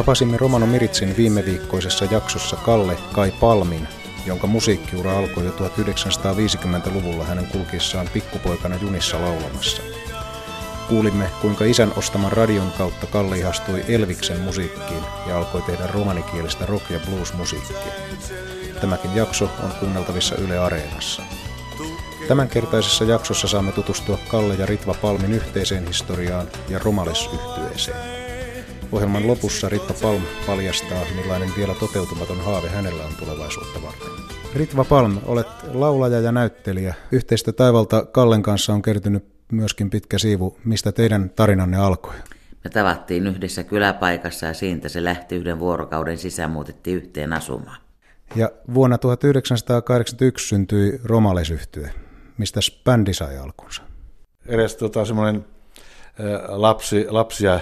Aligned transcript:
Tapasimme 0.00 0.36
Romano 0.36 0.66
Miritsin 0.66 1.16
viime 1.16 1.44
viikkoisessa 1.44 2.04
jaksossa 2.04 2.56
Kalle 2.56 2.96
Kai 3.12 3.32
Palmin, 3.40 3.88
jonka 4.26 4.46
musiikkiura 4.46 5.18
alkoi 5.18 5.44
jo 5.44 5.50
1950-luvulla 5.50 7.24
hänen 7.24 7.46
kulkiessaan 7.46 8.08
pikkupoikana 8.12 8.76
junissa 8.82 9.20
laulamassa. 9.20 9.82
Kuulimme, 10.88 11.30
kuinka 11.40 11.64
isän 11.64 11.92
ostaman 11.96 12.32
radion 12.32 12.72
kautta 12.78 13.06
Kalle 13.06 13.38
ihastui 13.38 13.84
Elviksen 13.88 14.40
musiikkiin 14.40 15.02
ja 15.28 15.38
alkoi 15.38 15.62
tehdä 15.62 15.86
romanikielistä 15.86 16.66
rock- 16.66 16.92
ja 16.92 17.00
blues-musiikkia. 17.00 17.92
Tämäkin 18.80 19.16
jakso 19.16 19.50
on 19.62 19.70
kuunneltavissa 19.80 20.36
Yle 20.36 20.58
Areenassa. 20.58 21.22
Tämänkertaisessa 22.28 23.04
jaksossa 23.04 23.48
saamme 23.48 23.72
tutustua 23.72 24.18
Kalle 24.28 24.54
ja 24.54 24.66
Ritva 24.66 24.94
Palmin 24.94 25.32
yhteiseen 25.32 25.86
historiaan 25.86 26.48
ja 26.68 26.78
Romales-yhtyeeseen. 26.78 28.20
Ohjelman 28.92 29.26
lopussa 29.26 29.68
Ritva 29.68 29.94
Palm 30.02 30.22
paljastaa, 30.46 31.04
millainen 31.16 31.48
vielä 31.56 31.74
toteutumaton 31.74 32.40
haave 32.40 32.68
hänellä 32.68 33.04
on 33.04 33.12
tulevaisuutta 33.18 33.82
varten. 33.82 34.08
Ritva 34.54 34.84
Palm, 34.84 35.18
olet 35.26 35.46
laulaja 35.72 36.20
ja 36.20 36.32
näyttelijä. 36.32 36.94
Yhteistä 37.12 37.52
taivalta 37.52 38.04
Kallen 38.04 38.42
kanssa 38.42 38.72
on 38.72 38.82
kertynyt 38.82 39.24
myöskin 39.52 39.90
pitkä 39.90 40.18
siivu. 40.18 40.56
Mistä 40.64 40.92
teidän 40.92 41.30
tarinanne 41.30 41.76
alkoi? 41.76 42.14
Me 42.64 42.70
tavattiin 42.70 43.26
yhdessä 43.26 43.64
kyläpaikassa 43.64 44.46
ja 44.46 44.54
siitä 44.54 44.88
se 44.88 45.04
lähti 45.04 45.36
yhden 45.36 45.58
vuorokauden 45.58 46.18
sisään 46.18 46.50
muutettiin 46.50 46.96
yhteen 46.96 47.32
asumaan. 47.32 47.80
Ja 48.36 48.50
vuonna 48.74 48.98
1981 48.98 50.48
syntyi 50.48 51.00
Romales-yhtye. 51.04 51.90
Mistä 52.38 52.60
bändi 52.84 53.14
sai 53.14 53.38
alkunsa? 53.38 53.82
Edes 54.46 54.76
tota, 54.76 55.04
semmoinen 55.04 55.44
lapsi, 56.48 57.06
lapsia 57.08 57.60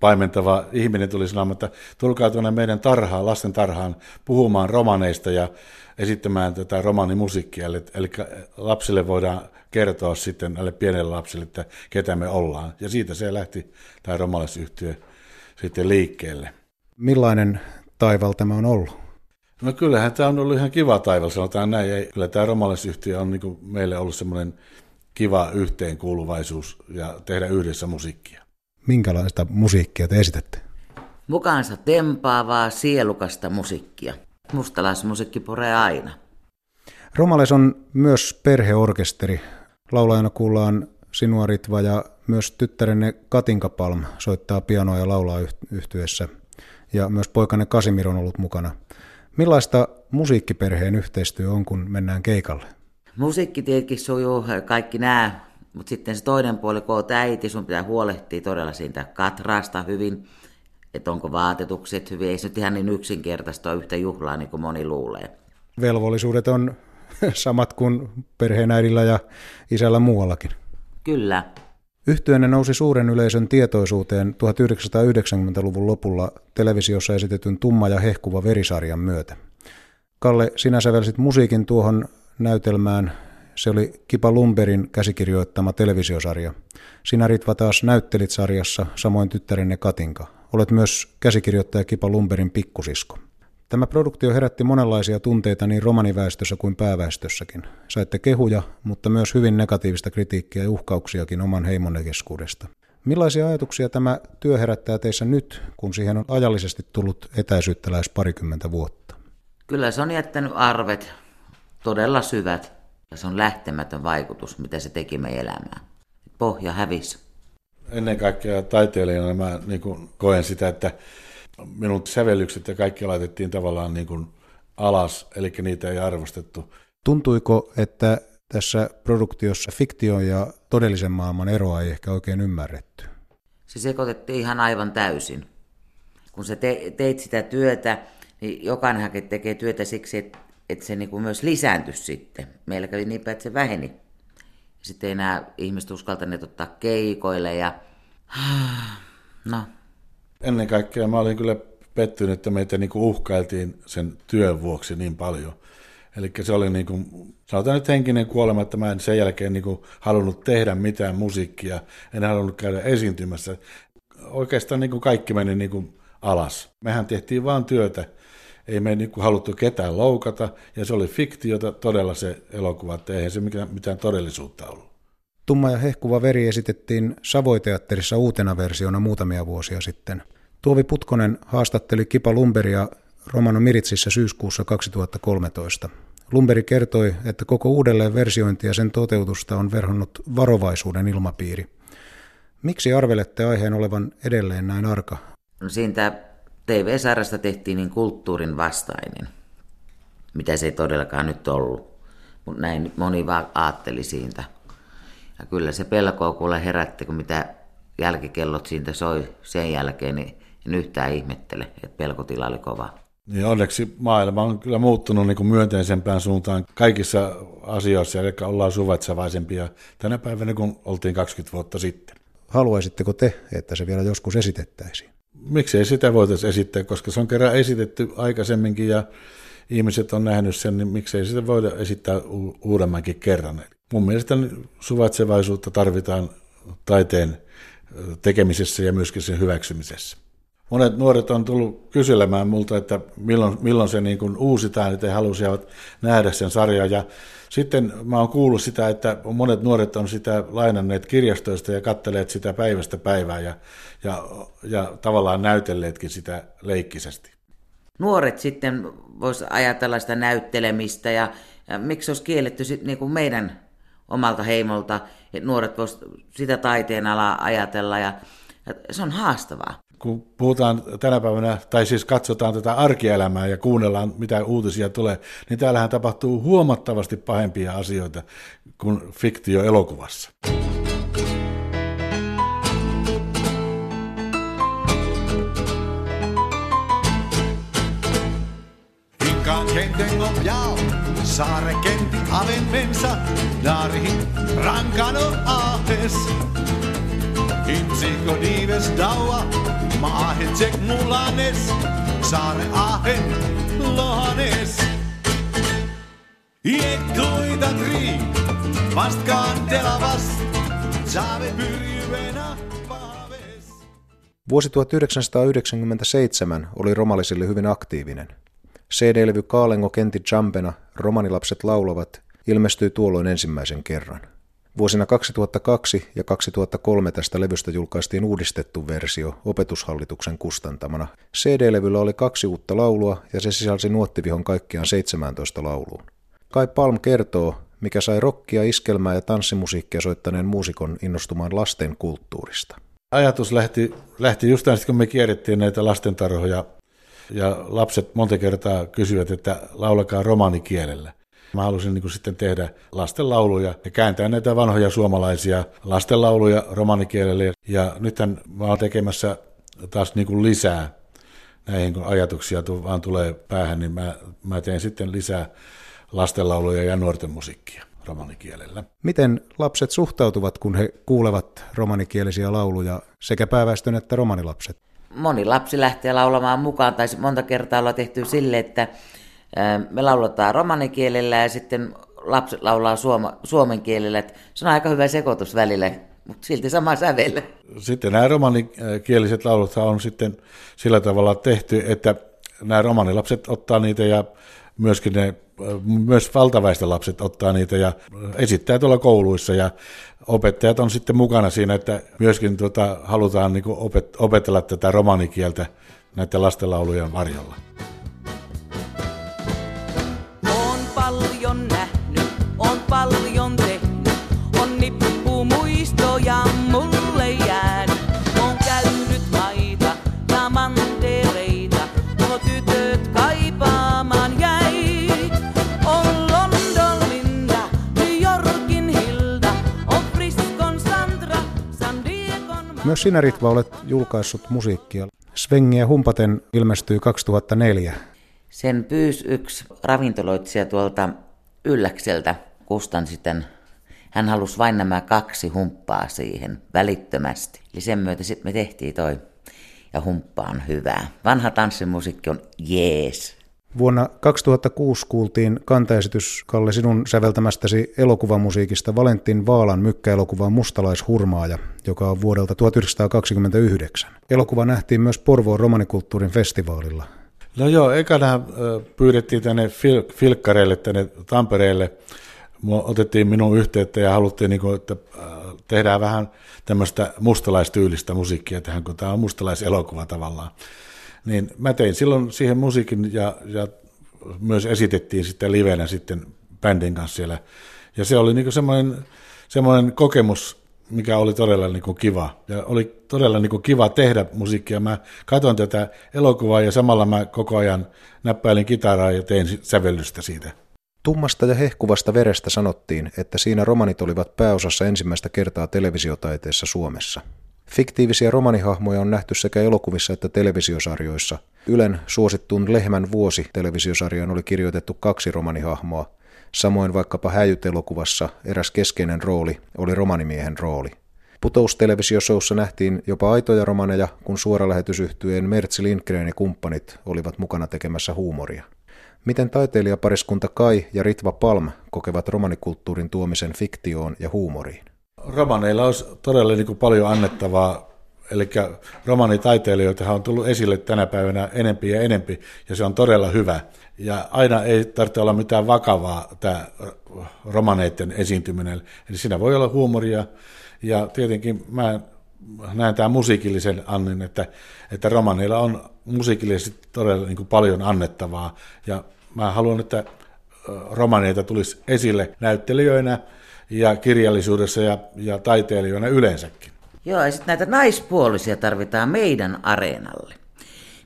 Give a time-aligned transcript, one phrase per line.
[0.00, 5.48] paimentava ihminen tuli sanomaan, että tulkaa tuonne meidän tarhaan, lasten tarhaan puhumaan romaneista ja
[5.98, 7.66] esittämään tätä romanimusiikkia.
[7.66, 8.10] Eli, eli
[8.56, 12.74] lapsille voidaan kertoa sitten näille pienille lapsille, että ketä me ollaan.
[12.80, 14.94] Ja siitä se lähti tämä romalaisyhtiö
[15.60, 16.54] sitten liikkeelle.
[16.96, 17.60] Millainen
[17.98, 19.02] taival tämä on ollut?
[19.62, 21.90] No kyllähän tämä on ollut ihan kiva taival, sanotaan näin.
[21.90, 24.54] Ja kyllä tämä romalaisyhtiö on niin meille ollut semmoinen
[25.14, 28.42] kiva yhteenkuuluvaisuus ja tehdä yhdessä musiikkia.
[28.86, 30.58] Minkälaista musiikkia te esitätte?
[31.26, 34.14] Mukaansa tempaavaa, sielukasta musiikkia.
[34.52, 36.10] Mustalaismusiikki puree aina.
[37.14, 39.40] Romales on myös perheorkesteri.
[39.92, 45.40] Laulajana kuullaan sinua Ritva ja myös tyttärenne Katinka Palm soittaa pianoa ja laulaa
[45.70, 46.28] yhtyessä.
[46.92, 48.70] Ja myös poikanne Kasimir on ollut mukana.
[49.36, 52.64] Millaista musiikkiperheen yhteistyö on, kun mennään keikalle?
[53.16, 55.40] Musiikki tietenkin sujuu kaikki nämä,
[55.72, 60.24] mutta sitten se toinen puoli, kun olet äiti, sun pitää huolehtia todella siitä katraasta hyvin,
[60.94, 62.28] että onko vaatetukset hyvin.
[62.28, 65.30] Ei se nyt ihan niin yksinkertaista ole yhtä juhlaa, niin kuin moni luulee.
[65.80, 66.76] Velvollisuudet on
[67.34, 69.18] samat kuin perheenäidillä ja
[69.70, 70.50] isällä muuallakin.
[71.04, 71.44] Kyllä.
[72.06, 79.36] Yhtyeenne nousi suuren yleisön tietoisuuteen 1990-luvun lopulla televisiossa esitetyn Tumma ja hehkuva verisarjan myötä.
[80.18, 82.04] Kalle, sinä sävelsit musiikin tuohon
[82.38, 83.12] näytelmään.
[83.54, 86.54] Se oli Kipa Lumberin käsikirjoittama televisiosarja.
[87.06, 90.26] Sinä Ritva taas näyttelit sarjassa, samoin tyttärenne Katinka.
[90.52, 93.18] Olet myös käsikirjoittaja Kipa Lumberin pikkusisko.
[93.68, 97.62] Tämä produktio herätti monenlaisia tunteita niin romaniväestössä kuin pääväestössäkin.
[97.88, 102.68] Saitte kehuja, mutta myös hyvin negatiivista kritiikkiä ja uhkauksiakin oman heimonne keskuudesta.
[103.04, 108.70] Millaisia ajatuksia tämä työ herättää teissä nyt, kun siihen on ajallisesti tullut etäisyyttä lähes parikymmentä
[108.70, 109.14] vuotta?
[109.66, 111.12] Kyllä se on jättänyt arvet
[111.84, 112.81] todella syvät
[113.16, 115.80] se on lähtemätön vaikutus, mitä se teki meidän elämään.
[116.38, 117.18] Pohja hävisi.
[117.90, 120.90] Ennen kaikkea taiteilijana mä niin koen sitä, että
[121.78, 124.26] minun sävellykset ja kaikki laitettiin tavallaan niin kuin
[124.76, 126.74] alas, eli niitä ei arvostettu.
[127.04, 128.18] Tuntuiko, että
[128.48, 133.04] tässä produktiossa fiktio ja todellisen maailman eroa ei ehkä oikein ymmärretty?
[133.66, 135.46] Se sekoitettiin ihan aivan täysin.
[136.32, 137.98] Kun sä te, teit sitä työtä,
[138.40, 140.38] niin jokainenhan tekee työtä siksi, että,
[140.68, 142.46] että se niin myös lisääntyisi sitten.
[142.66, 143.92] Meillä kävi niin päin, että se väheni.
[144.82, 147.74] Sitten ei enää ihmiset uskaltaneet ottaa keikoille ja...
[149.44, 149.62] No,
[150.40, 151.56] ennen kaikkea mä olin kyllä
[151.94, 155.52] pettynyt, että meitä niin kuin uhkailtiin sen työn vuoksi niin paljon.
[156.16, 157.06] Eli se oli niin kuin,
[157.46, 161.80] sanotaan nyt henkinen kuolema, että mä en sen jälkeen niin kuin halunnut tehdä mitään musiikkia,
[162.14, 163.56] en halunnut käydä esiintymässä.
[164.30, 166.70] Oikeastaan niin kuin kaikki meni niin kuin alas.
[166.84, 168.04] Mehän tehtiin vaan työtä,
[168.68, 173.12] ei me niin kuin haluttu ketään loukata, ja se oli fiktiota todella se elokuva, että
[173.12, 174.92] eihän se mitään, mitään todellisuutta ollut.
[175.46, 180.22] Tumma ja hehkuva veri esitettiin Savoiteatterissa uutena versiona muutamia vuosia sitten.
[180.62, 182.88] Tuovi Putkonen haastatteli Kipa Lumberia
[183.26, 185.88] Romano Miritsissä syyskuussa 2013.
[186.32, 191.66] Lumberi kertoi, että koko uudelleen versiointi ja sen toteutusta on verhonnut varovaisuuden ilmapiiri.
[192.62, 195.16] Miksi arvelette aiheen olevan edelleen näin arka?
[195.60, 196.12] No siitä
[196.66, 199.28] TV-sarjasta tehtiin niin kulttuurin vastainen,
[200.34, 201.92] mitä se ei todellakaan nyt ollut.
[202.44, 204.44] Mutta näin moni vaan ajatteli siitä.
[205.38, 207.54] Ja kyllä se pelkoa kuule herätti, kun mitä
[207.98, 210.34] jälkikellot siitä soi sen jälkeen, niin
[210.66, 212.94] en yhtään ihmettele, että pelkotila oli kova.
[213.26, 219.68] Niin onneksi maailma on kyllä muuttunut niin kuin myönteisempään suuntaan kaikissa asioissa, eli ollaan suvaitsevaisempia
[219.98, 222.16] tänä päivänä kuin oltiin 20 vuotta sitten.
[222.48, 225.10] Haluaisitteko te, että se vielä joskus esitettäisiin?
[225.48, 229.04] Miksei sitä voitaisiin esittää, koska se on kerran esitetty aikaisemminkin ja
[229.70, 232.20] ihmiset on nähnyt sen, niin miksei sitä voida esittää
[232.62, 233.62] uudemmankin kerran.
[233.92, 234.34] mun mielestä
[234.80, 236.30] suvaitsevaisuutta tarvitaan
[236.84, 237.38] taiteen
[238.22, 240.16] tekemisessä ja myöskin sen hyväksymisessä.
[240.72, 245.12] Monet nuoret on tullut kyselemään multa, että milloin, milloin se niin kuin uusitaan, että he
[245.12, 245.68] halusivat
[246.02, 246.90] nähdä sen sarjan.
[246.90, 247.04] Ja
[247.48, 252.52] sitten mä oon kuullut sitä, että monet nuoret on sitä lainanneet kirjastoista ja katteleet sitä
[252.52, 253.54] päivästä päivää ja,
[254.04, 254.24] ja,
[254.62, 257.32] ja tavallaan näytelleetkin sitä leikkisesti.
[257.98, 261.32] Nuoret sitten vois ajatella sitä näyttelemistä ja,
[261.68, 263.60] ja miksi olisi kielletty sit niin kuin meidän
[264.08, 265.00] omalta heimolta,
[265.34, 265.98] että nuoret vois
[266.36, 268.14] sitä taiteen alaa ajatella ja,
[268.66, 274.14] ja se on haastavaa kun puhutaan tänä päivänä, tai siis katsotaan tätä arkielämää ja kuunnellaan,
[274.18, 275.20] mitä uutisia tulee,
[275.50, 278.22] niin täällähän tapahtuu huomattavasti pahempia asioita
[278.78, 280.30] kuin fiktio-elokuvassa.
[293.64, 294.28] darihin
[294.64, 296.14] rankano ahes.
[297.68, 299.61] Insiko dives daua,
[300.02, 301.70] Maahetsek mulanes,
[302.30, 303.22] saare ahen
[303.78, 304.76] lohanes.
[306.64, 308.08] Iektuita tri,
[308.94, 310.30] vastkaan telavas,
[311.04, 312.56] saave pyrjyvenä.
[314.48, 318.28] Vuosi 1997 oli romalisille hyvin aktiivinen.
[318.92, 324.20] CD-levy Kaalengo Kenti Jumpena, Romanilapset laulavat, ilmestyi tuolloin ensimmäisen kerran.
[324.78, 331.06] Vuosina 2002 ja 2003 tästä levystä julkaistiin uudistettu versio opetushallituksen kustantamana.
[331.36, 336.02] CD-levyllä oli kaksi uutta laulua ja se sisälsi nuottivihon kaikkiaan 17 lauluun.
[336.52, 342.76] Kai Palm kertoo, mikä sai rokkia, iskelmää ja tanssimusiikkia soittaneen muusikon innostumaan lasten kulttuurista.
[343.10, 346.64] Ajatus lähti, lähti just sitten, kun me kierrettiin näitä lastentarhoja
[347.30, 351.12] ja lapset monta kertaa kysyivät, että laulakaa romanikielellä.
[351.54, 357.52] Mä halusin niin kuin sitten tehdä lastenlauluja ja kääntää näitä vanhoja suomalaisia lastenlauluja romanikielelle.
[357.68, 359.36] Ja nythän mä oon tekemässä
[359.90, 360.94] taas niin kuin lisää
[361.66, 364.14] näihin, kun ajatuksia vaan tulee päähän, niin mä,
[364.44, 365.48] mä teen sitten lisää
[366.12, 368.84] lastenlauluja ja nuorten musiikkia romanikielellä.
[369.02, 374.76] Miten lapset suhtautuvat, kun he kuulevat romanikielisiä lauluja, sekä pääväestön että romanilapset?
[375.14, 378.88] Moni lapsi lähtee laulamaan mukaan, tai monta kertaa ollaan tehty sille, että
[379.90, 384.18] me lauletaan romanikielellä ja sitten lapset laulaa suoma, suomen kielellä.
[384.18, 385.90] Että se on aika hyvä sekoitus välillä,
[386.28, 387.42] mutta silti sama sävel.
[387.78, 390.36] Sitten nämä romanikieliset laulut on sitten
[390.76, 392.14] sillä tavalla tehty, että
[392.62, 394.24] nämä romanilapset ottaa niitä ja
[394.78, 395.34] myöskin ne,
[395.84, 397.92] myös valtaväestön lapset ottaa niitä ja
[398.36, 399.70] esittää tuolla kouluissa ja
[400.26, 403.64] opettajat on sitten mukana siinä, että myöskin tuota, halutaan niin
[404.18, 405.66] opetella tätä romanikieltä
[406.16, 407.54] näiden lastenlaulujen varjolla.
[432.84, 435.06] Myös sinä Ritva olet julkaissut musiikkia.
[435.34, 437.94] Svengiä humpaten ilmestyi 2004.
[438.50, 441.08] Sen pyys yksi ravintoloitsija tuolta
[441.64, 442.34] Ylläkseltä
[442.66, 443.44] kustan sitten.
[444.10, 447.60] Hän halusi vain nämä kaksi humppaa siihen välittömästi.
[447.74, 449.18] Eli sen myötä sitten me tehtiin toi.
[449.92, 451.06] Ja humppa on hyvää.
[451.24, 453.36] Vanha tanssimusiikki on jees.
[453.78, 462.54] Vuonna 2006 kuultiin kantaesitys Kalle sinun säveltämästäsi elokuvamusiikista Valentin Vaalan mykkäelokuva Mustalaishurmaaja, joka on vuodelta
[462.54, 464.10] 1929.
[464.30, 467.04] Elokuva nähtiin myös Porvoon romanikulttuurin festivaalilla.
[467.56, 468.40] No joo, ekana
[468.96, 471.92] pyydettiin tänne fil- filkkareille, tänne Tampereelle.
[472.68, 474.96] Otettiin minun yhteyttä ja haluttiin, niin kuin, että
[475.68, 476.30] tehdään vähän
[476.64, 480.50] tämmöistä mustalaistyylistä musiikkia tähän, kun tämä on mustalaiselokuva tavallaan
[481.24, 483.68] niin mä tein silloin siihen musiikin ja, ja
[484.40, 486.26] myös esitettiin sitten livenä sitten
[486.60, 487.38] bändin kanssa siellä.
[487.96, 489.04] Ja se oli niin semmoinen,
[489.48, 492.42] semmoinen kokemus, mikä oli todella niin kuin kiva.
[492.48, 494.80] Ja oli todella niin kuin kiva tehdä musiikkia.
[494.80, 497.86] Mä katsoin tätä elokuvaa ja samalla mä koko ajan
[498.24, 500.50] näppäilin kitaraa ja tein sävellystä siitä.
[501.02, 507.20] Tummasta ja hehkuvasta verestä sanottiin, että siinä romanit olivat pääosassa ensimmäistä kertaa televisiotaiteessa Suomessa.
[507.72, 511.38] Fiktiivisiä romanihahmoja on nähty sekä elokuvissa että televisiosarjoissa.
[511.66, 516.10] Ylen suosittuun Lehmän vuosi televisiosarjaan oli kirjoitettu kaksi romanihahmoa.
[516.54, 520.90] Samoin vaikkapa Häijyt-elokuvassa eräs keskeinen rooli oli romanimiehen rooli.
[521.40, 528.64] Putous-televisiosoussa nähtiin jopa aitoja romaneja, kun suoralähetysyhtyeen Mertsi Lindgren ja kumppanit olivat mukana tekemässä huumoria.
[529.24, 534.91] Miten taiteilijapariskunta Kai ja Ritva Palm kokevat romanikulttuurin tuomisen fiktioon ja huumoriin?
[535.26, 537.88] Romaneilla olisi todella niin kuin paljon annettavaa,
[538.30, 538.50] eli
[539.06, 543.60] romanitaiteilijoita on tullut esille tänä päivänä enempi ja enempi, ja se on todella hyvä.
[543.98, 546.66] Ja aina ei tarvitse olla mitään vakavaa tämä
[547.44, 550.24] romaneiden esiintyminen, eli siinä voi olla huumoria,
[550.82, 552.00] ja tietenkin mä
[552.74, 554.46] näen tämän musiikillisen annin, että,
[554.92, 558.54] että romaneilla on musiikillisesti todella niin kuin paljon annettavaa,
[558.86, 560.04] ja mä haluan, että
[560.90, 563.18] romaneita tulisi esille näyttelijöinä
[563.72, 566.72] ja kirjallisuudessa ja, ja taiteilijoina yleensäkin.
[567.04, 570.34] Joo, ja sitten näitä naispuolisia tarvitaan meidän areenalle.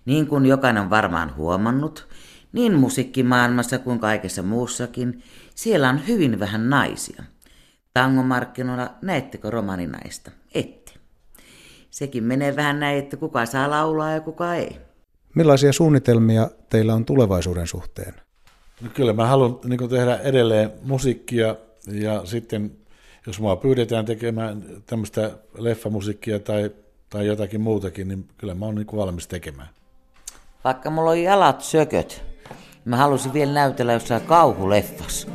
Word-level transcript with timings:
Niin 0.05 0.27
kuin 0.27 0.47
jokainen 0.47 0.83
on 0.83 0.91
varmaan 0.91 1.37
huomannut, 1.37 2.09
niin 2.53 2.75
musiikkimaailmassa 2.75 3.79
kuin 3.79 3.99
kaikessa 3.99 4.43
muussakin, 4.43 5.23
siellä 5.55 5.89
on 5.89 6.07
hyvin 6.07 6.41
vähän 6.41 6.71
naisia. 6.71 7.23
Tangomarkkinoilla 7.95 8.91
näettekö 9.03 9.51
romaninaista? 9.51 10.31
Ette. 10.55 10.93
Sekin 11.91 12.25
menee 12.25 12.57
vähän 12.57 12.81
näin, 12.81 12.99
että 12.99 13.17
kuka 13.17 13.47
saa 13.47 13.71
laulaa 13.71 14.11
ja 14.11 14.21
kuka 14.21 14.55
ei. 14.55 14.77
Millaisia 15.35 15.73
suunnitelmia 15.73 16.51
teillä 16.71 16.95
on 16.95 17.05
tulevaisuuden 17.05 17.67
suhteen? 17.67 18.15
No 18.81 18.91
kyllä 18.95 19.13
mä 19.13 19.27
haluan 19.27 19.59
niin 19.65 19.89
tehdä 19.89 20.17
edelleen 20.17 20.73
musiikkia 20.83 21.57
ja 21.87 22.27
sitten 22.27 22.73
jos 23.27 23.41
mua 23.41 23.57
pyydetään 23.57 24.05
tekemään 24.05 24.65
tämmöistä 24.87 25.31
leffamusiikkia 25.59 26.39
tai, 26.39 26.71
tai 27.11 27.27
jotakin 27.27 27.61
muutakin, 27.61 28.09
niin 28.09 28.29
kyllä 28.39 28.55
mä 28.55 28.65
oon 28.65 28.75
niin 28.75 28.87
valmis 28.97 29.27
tekemään. 29.27 29.69
Vaikka 30.65 30.91
mulla 30.91 31.11
on 31.11 31.23
jalat 31.23 31.63
sököt, 31.63 32.25
mä 32.85 32.97
halusin 32.97 33.33
vielä 33.33 33.53
näytellä 33.53 33.93
jossain 33.93 34.23
kauhuleffassa. 34.23 35.29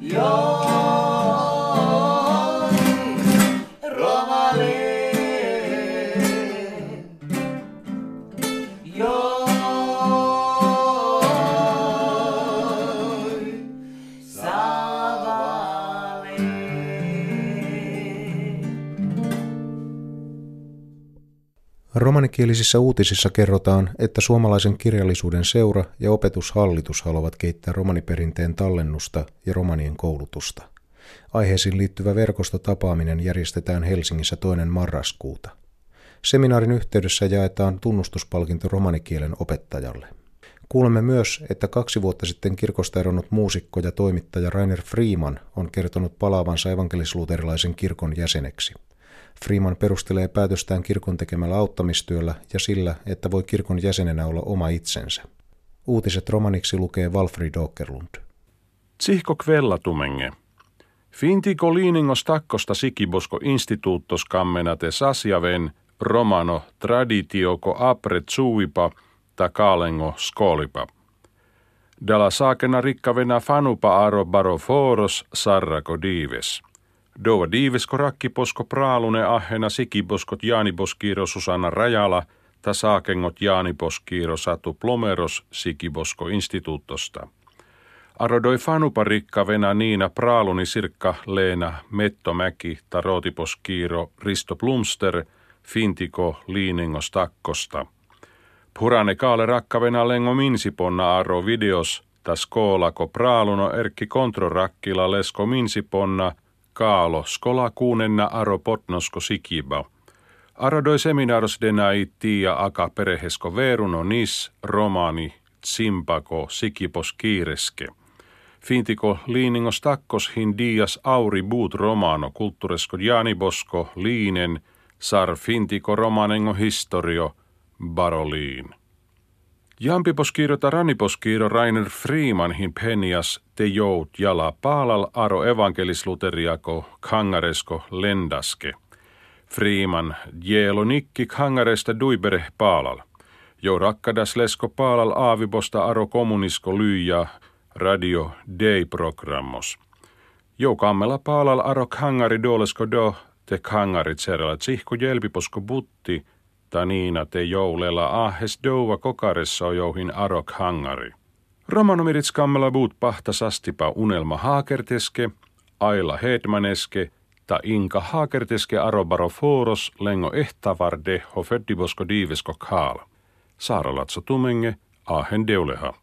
Joo. 0.00 0.93
Romanikielisissä 22.04 22.78
uutisissa 22.78 23.30
kerrotaan, 23.30 23.90
että 23.98 24.20
suomalaisen 24.20 24.78
kirjallisuuden 24.78 25.44
seura 25.44 25.84
ja 26.00 26.12
opetushallitus 26.12 27.02
haluavat 27.02 27.36
kehittää 27.36 27.72
romaniperinteen 27.72 28.54
tallennusta 28.54 29.26
ja 29.46 29.52
romanien 29.52 29.96
koulutusta. 29.96 30.62
Aiheisiin 31.32 31.78
liittyvä 31.78 32.14
verkostotapaaminen 32.14 33.20
järjestetään 33.20 33.82
Helsingissä 33.82 34.36
toinen 34.36 34.68
marraskuuta. 34.68 35.50
Seminaarin 36.24 36.72
yhteydessä 36.72 37.26
jaetaan 37.26 37.80
tunnustuspalkinto 37.80 38.68
romanikielen 38.68 39.34
opettajalle. 39.38 40.06
Kuulemme 40.68 41.02
myös, 41.02 41.44
että 41.50 41.68
kaksi 41.68 42.02
vuotta 42.02 42.26
sitten 42.26 42.56
kirkosta 42.56 43.00
eronnut 43.00 43.26
muusikko 43.30 43.80
ja 43.80 43.92
toimittaja 43.92 44.50
Rainer 44.50 44.82
Freeman 44.82 45.40
on 45.56 45.70
kertonut 45.70 46.18
palaavansa 46.18 46.70
evankelisluterilaisen 46.70 47.74
kirkon 47.74 48.16
jäseneksi. 48.16 48.74
Freeman 49.44 49.76
perustelee 49.76 50.28
päätöstään 50.28 50.82
kirkon 50.82 51.16
tekemällä 51.16 51.56
auttamistyöllä 51.56 52.34
ja 52.52 52.60
sillä, 52.60 52.94
että 53.06 53.30
voi 53.30 53.42
kirkon 53.42 53.82
jäsenenä 53.82 54.26
olla 54.26 54.40
oma 54.40 54.68
itsensä. 54.68 55.22
Uutiset 55.86 56.28
romaniksi 56.28 56.76
lukee 56.76 57.08
Walfrid 57.08 57.54
Åkerlund. 57.54 58.20
Tsihko 58.98 59.36
kvellatumenge. 59.36 60.30
Fintiko 61.10 61.74
liiningos 61.74 62.24
takkosta 62.24 62.74
sikibosko 62.74 63.40
instituuttos 63.42 64.24
kammenate 64.24 64.90
sasjaven 64.90 65.70
romano 66.00 66.62
traditioko 66.78 67.76
apret 67.78 68.28
suipa 68.28 68.90
ta 69.36 69.48
kaalengo 69.48 70.14
skolipa. 70.16 70.86
Dalla 72.06 72.30
saakena 72.30 72.80
rikkavena 72.80 73.40
fanupa 73.40 74.04
aro 74.06 74.24
baroforos 74.24 75.24
sarrako 75.34 76.02
diives. 76.02 76.62
Dova 77.24 77.52
diivesko 77.52 77.96
rakkiposko 77.96 78.64
praalune 78.64 79.22
ahena 79.22 79.68
sikiboskot 79.68 80.42
jaaniboskiiro 80.42 81.26
Susanna 81.26 81.70
Rajala 81.70 82.22
ta 82.62 82.72
saakengot 82.72 83.40
jaaniboskiiro 83.40 84.36
Satu 84.36 84.74
Plomeros 84.74 85.44
sikibosko 85.50 86.28
instituuttosta. 86.28 87.26
Arodoi 88.18 88.58
fanuparikka 88.58 89.46
vena 89.46 89.74
Niina 89.74 90.08
Praaluni 90.08 90.66
Sirkka 90.66 91.14
Leena 91.26 91.72
Mettomäki 91.90 92.78
ta 92.90 93.00
rootiposkiiro 93.00 94.10
Risto 94.22 94.56
Plumster 94.56 95.24
Fintiko 95.62 96.36
Liiningos 96.46 97.10
Takkosta. 97.10 97.86
Purane 98.78 99.14
kaale 99.14 99.46
rakkavena 99.46 100.08
lengo 100.08 100.34
minsiponna 100.34 101.16
aro 101.16 101.46
videos 101.46 102.02
tas 102.24 102.46
koolako 102.46 103.08
praaluno 103.08 103.70
Erkki 103.72 104.06
Kontrorakkila 104.06 105.10
lesko 105.10 105.46
minsiponna– 105.46 106.32
kaalo 106.74 107.22
skola 107.26 107.70
kuunenna 107.74 108.24
aro 108.32 108.58
potnosko 108.58 109.20
sikiba. 109.20 109.84
Arodoi 110.54 110.98
seminaaros 110.98 111.58
denai 111.60 112.06
tia 112.18 112.64
aka 112.64 112.90
perehesko 112.94 113.56
veruno 113.56 114.04
nis 114.04 114.52
romani 114.62 115.34
tsimpako 115.60 116.46
sikipos 116.50 117.12
kiireske. 117.12 117.86
Fintiko 118.60 119.18
liiningos 119.26 119.80
takkos 119.80 120.30
hin 120.36 120.58
dias 120.58 121.00
auri 121.04 121.42
buut 121.42 121.74
romano 121.74 122.30
kulttuuresko 122.30 122.96
jaanibosko 122.96 123.88
liinen 123.96 124.60
sar 124.98 125.36
fintiko 125.36 125.96
romanengo 125.96 126.54
historio 126.54 127.36
baroliin. 127.94 128.83
Jampiposkiiro 129.80 130.56
raniposkiiro 130.70 131.48
Rainer 131.48 131.88
Freemanhin 131.88 132.72
penias 132.74 133.40
te 133.54 133.66
jout 133.66 134.18
jala 134.18 134.52
paalal 134.62 135.06
aro 135.14 135.44
evankelisluteriako 135.44 136.84
kangaresko 137.00 137.82
lendaske. 137.90 138.72
Freeman 139.48 140.16
jeelo 140.44 140.84
nikki 140.84 141.26
kangaresta 141.26 142.00
duibere 142.00 142.44
paalal. 142.58 142.98
Jo 143.62 143.78
rakkadas 143.78 144.36
lesko 144.36 144.68
paalal 144.68 145.10
aavibosta 145.10 145.84
aro 145.84 146.06
kommunisko 146.06 146.78
lyija 146.78 147.26
radio 147.74 148.30
day-programmos. 148.58 149.78
Jo 150.58 150.76
kammela 150.76 151.18
paalal 151.18 151.60
aro 151.64 151.86
kangari 151.86 152.42
dolesko 152.42 152.90
do 152.90 153.14
te 153.46 153.58
kangarit 153.58 154.18
serellä 154.18 154.56
tsihko 154.56 154.96
jelpiposko 155.00 155.60
butti– 155.60 156.22
Taniina 156.74 157.26
te 157.26 157.44
joulella 157.44 158.26
ahes 158.26 158.58
douva 158.64 158.98
kokaressa 158.98 159.72
jouhin 159.72 160.14
arok 160.14 160.50
hangari. 160.50 161.10
Romanomirit 161.68 162.24
skammella 162.24 162.70
buut 162.70 162.94
pahta 163.00 163.32
sastipa 163.32 163.92
unelma 163.96 164.36
haakerteske, 164.36 165.30
aila 165.80 166.16
hedmaneske, 166.16 167.10
ta 167.46 167.60
inka 167.62 168.00
haakerteske 168.00 168.78
arobaro 168.78 169.28
foros 169.28 169.92
lengo 170.00 170.32
ehtavarde 170.34 171.22
ho 171.36 171.42
feddibosko 171.42 172.08
diivesko 172.08 172.54
kaal. 172.58 172.98
Saaralatso 173.58 174.20
tumenge, 174.20 174.74
ahen 175.06 175.46
deuleha. 175.46 175.94